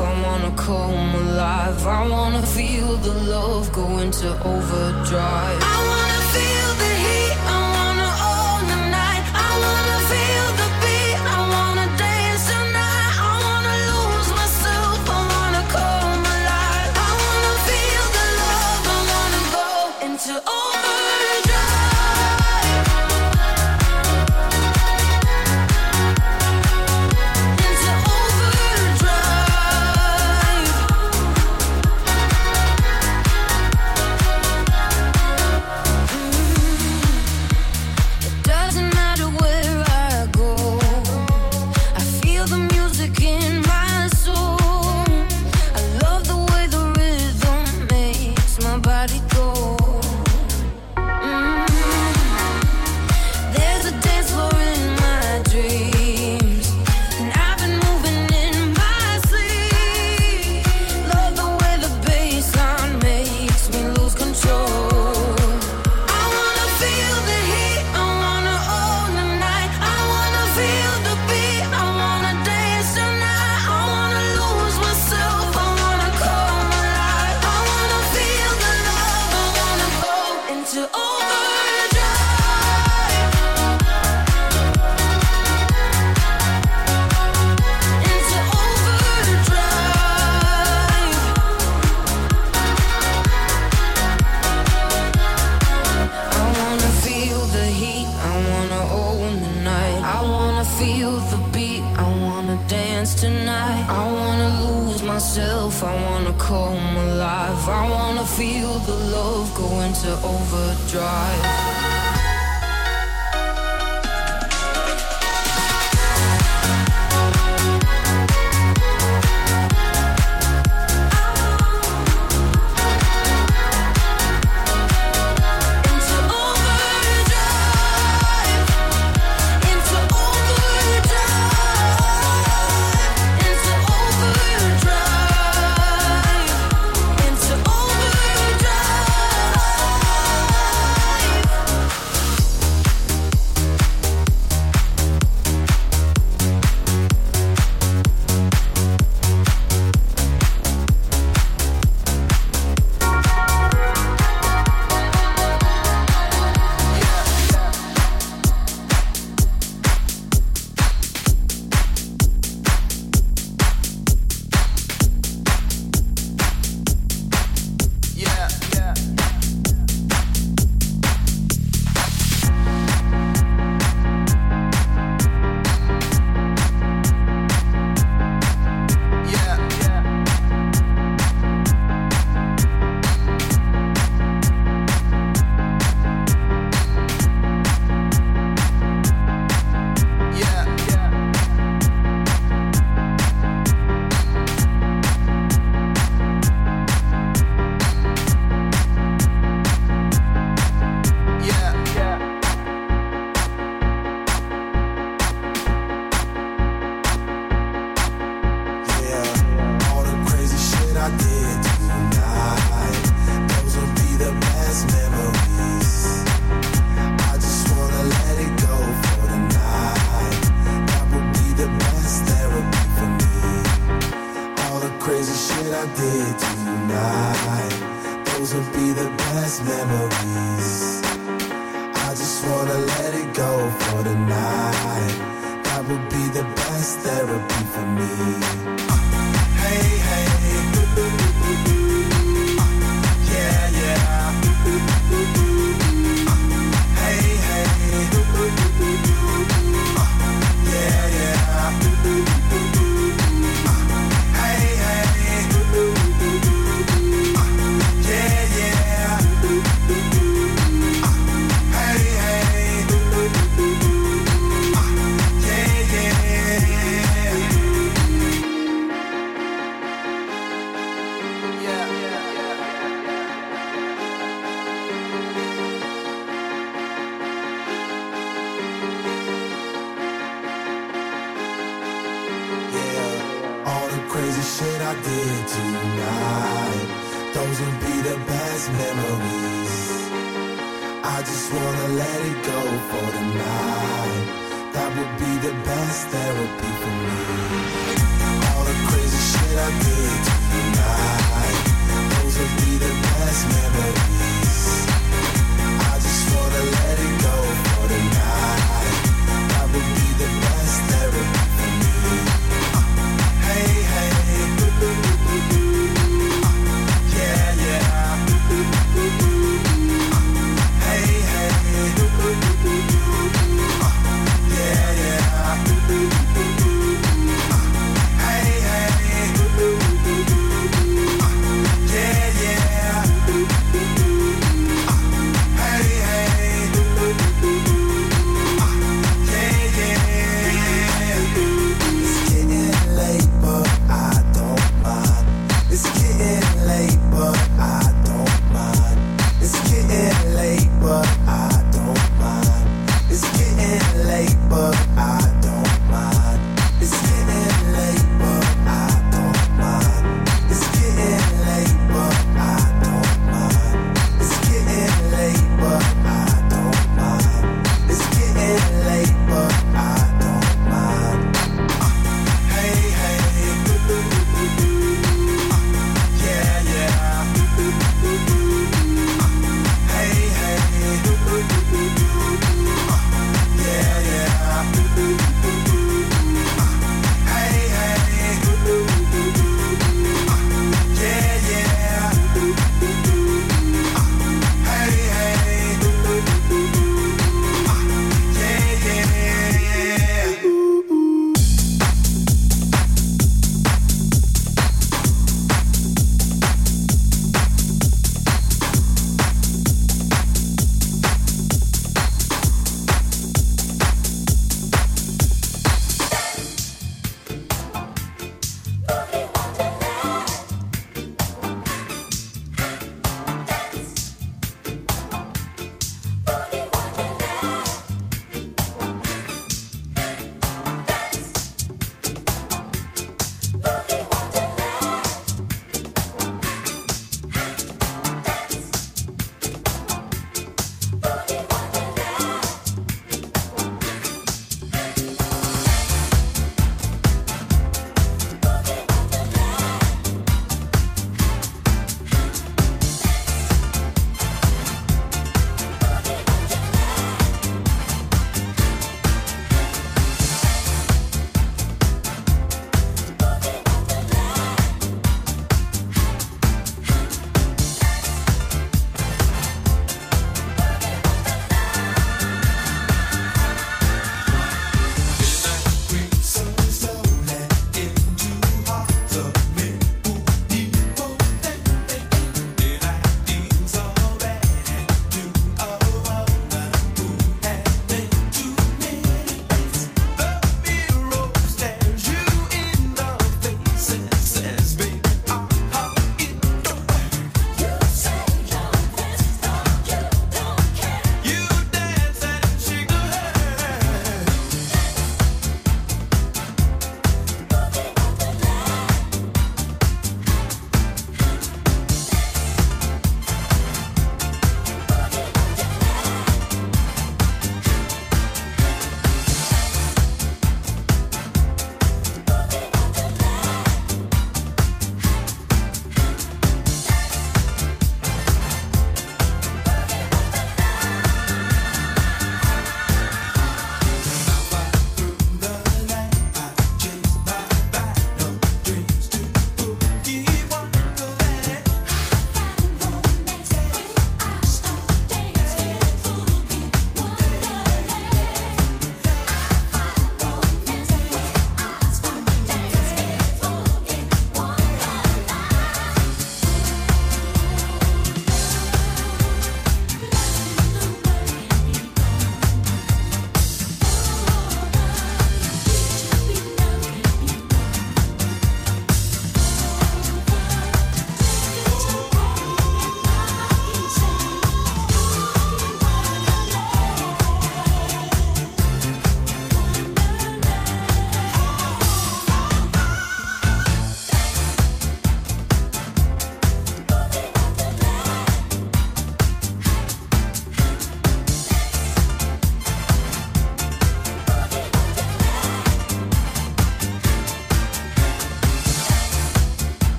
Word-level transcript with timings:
life, 0.00 0.06
I 0.06 0.22
wanna 0.22 0.56
come 0.56 1.14
alive. 1.14 1.86
I 1.86 2.08
wanna 2.08 2.42
feel 2.42 2.96
the 2.96 3.14
love 3.30 3.72
go 3.72 3.98
into 3.98 4.28
overdrive. 4.44 5.65
to 110.06 110.12
overdrive. 110.22 111.45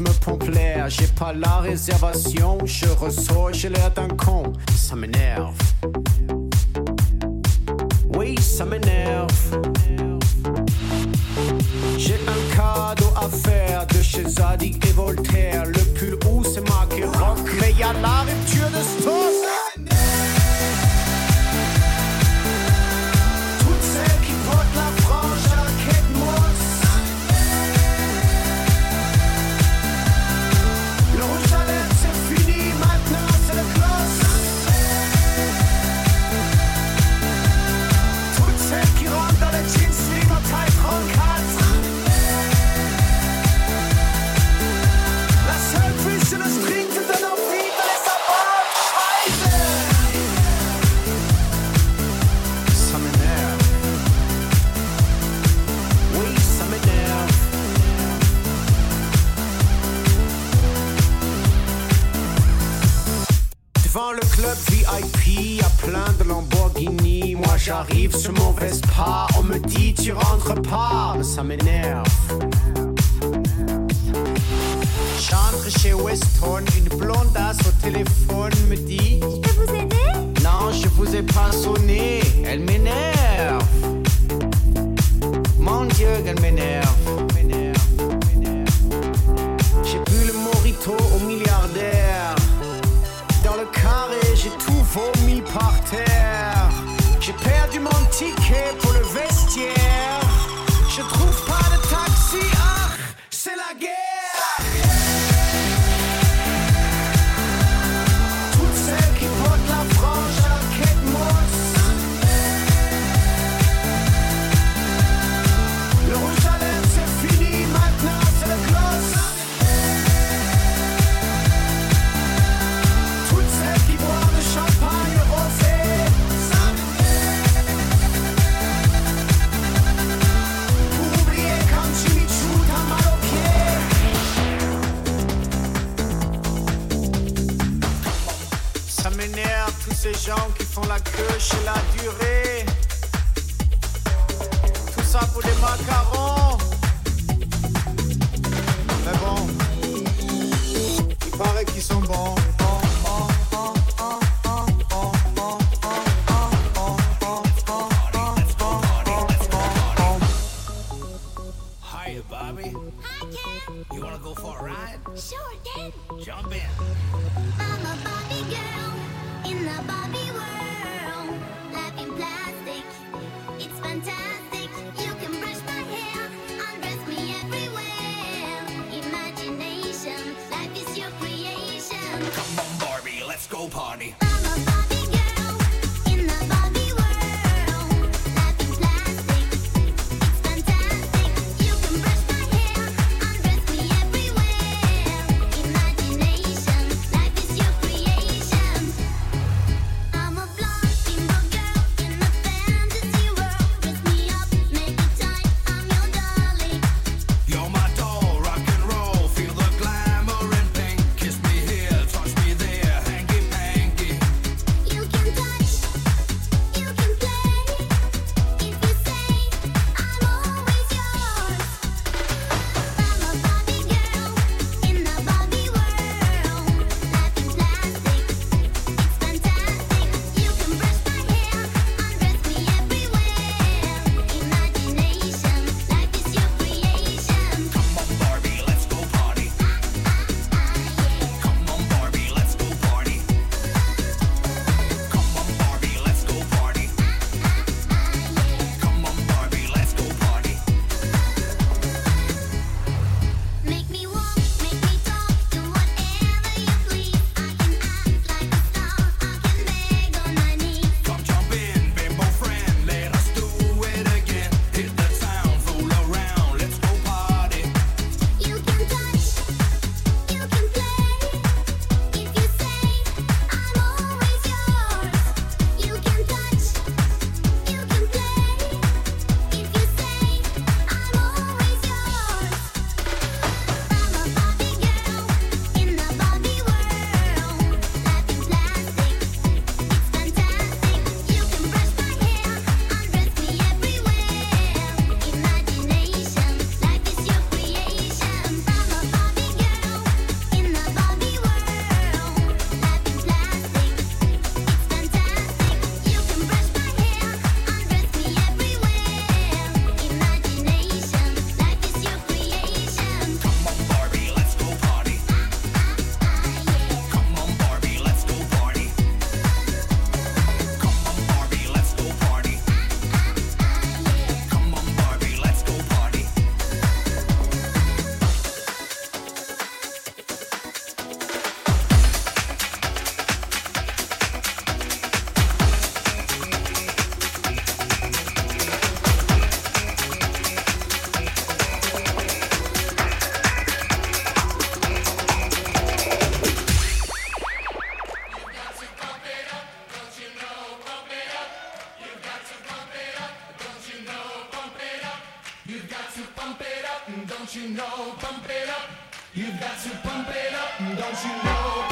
me 0.00 0.10
pompe. 0.24 0.44
J'ai 0.88 1.06
pas 1.18 1.32
la 1.32 1.58
réservation, 1.58 2.58
je 2.64 2.86
ressors, 2.86 3.52
j'ai 3.52 3.68
l'air 3.68 3.90
d'un 3.90 4.08
con. 4.08 4.52
Ça 4.76 4.96
m'énerve. 4.96 5.71
les 140.12 140.18
gens 140.18 140.48
qui 140.58 140.64
font 140.64 140.82
la 140.88 140.98
queue 141.00 141.38
chez 141.38 141.56
la 141.64 141.74
durée. 142.00 142.66
Tout 144.94 145.04
ça 145.04 145.20
pour 145.32 145.42
des 145.42 145.54
macarons. 145.60 146.41
Don't 361.12 361.24
you 361.26 361.42
know? 361.44 361.91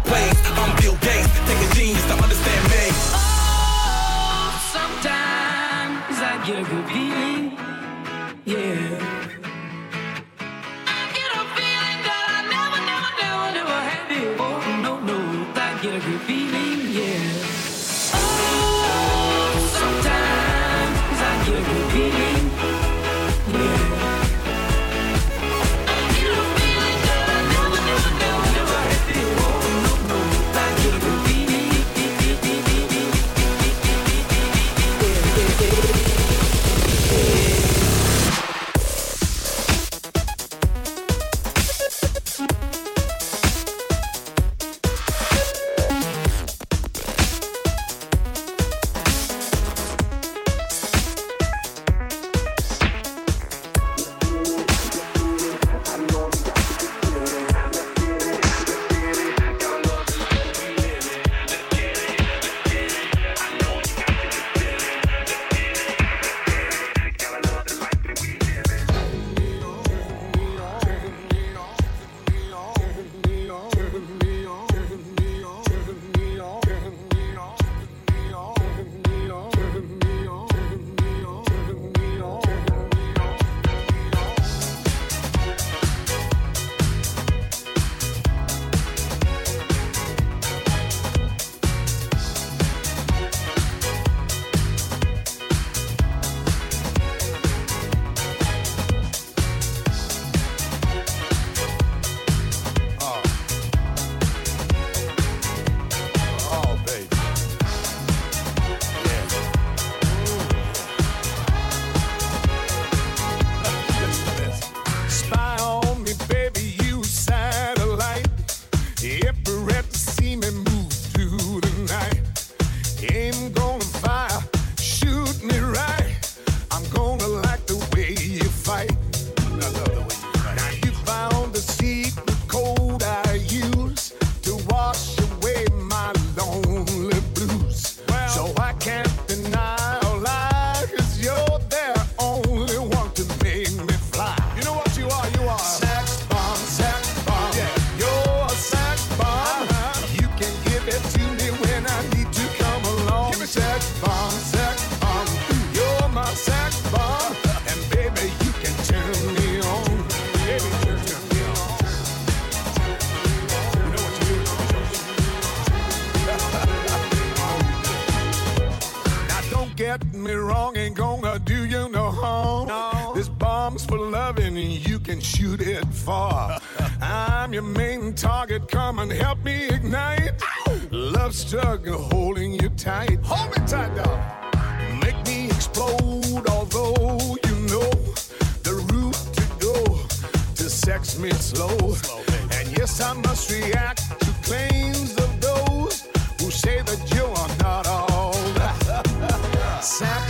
get 169.81 170.13
me 170.13 170.33
wrong, 170.33 170.77
ain't 170.77 170.95
gonna 170.95 171.39
do 171.39 171.65
you 171.65 171.89
no 171.89 172.11
harm. 172.11 172.67
No. 172.67 173.13
This 173.15 173.27
bomb's 173.27 173.83
for 173.83 173.97
loving, 173.97 174.55
and 174.63 174.87
you 174.87 174.99
can 174.99 175.19
shoot 175.19 175.59
it 175.59 175.83
far. 175.85 176.59
I'm 177.01 177.51
your 177.51 177.63
main 177.63 178.13
target, 178.13 178.67
come 178.67 178.99
and 178.99 179.11
help 179.11 179.43
me 179.43 179.69
ignite. 179.69 180.33
Love 180.91 181.33
struggle 181.33 181.97
holding 181.97 182.51
you 182.61 182.69
tight. 182.69 183.17
Hold 183.23 183.49
me 183.53 183.59
tight, 183.65 183.95
dog. 183.95 184.19
Make 185.03 185.19
me 185.25 185.45
explode, 185.45 186.47
although 186.55 187.17
you 187.47 187.55
know 187.71 187.91
the 188.67 188.75
route 188.91 189.21
to 189.37 189.43
go 189.67 189.75
to 190.59 190.65
sex 190.69 191.17
me 191.17 191.31
slow. 191.31 191.75
slow 191.93 192.21
and 192.57 192.67
yes, 192.77 193.01
I 193.01 193.13
must 193.13 193.49
react 193.49 194.03
to 194.25 194.31
claims 194.43 195.15
of 195.17 195.31
those 195.41 196.07
who 196.39 196.51
say 196.51 196.83
that 196.83 197.01
you 197.15 197.25
are. 197.25 197.40
Sam 199.81 200.20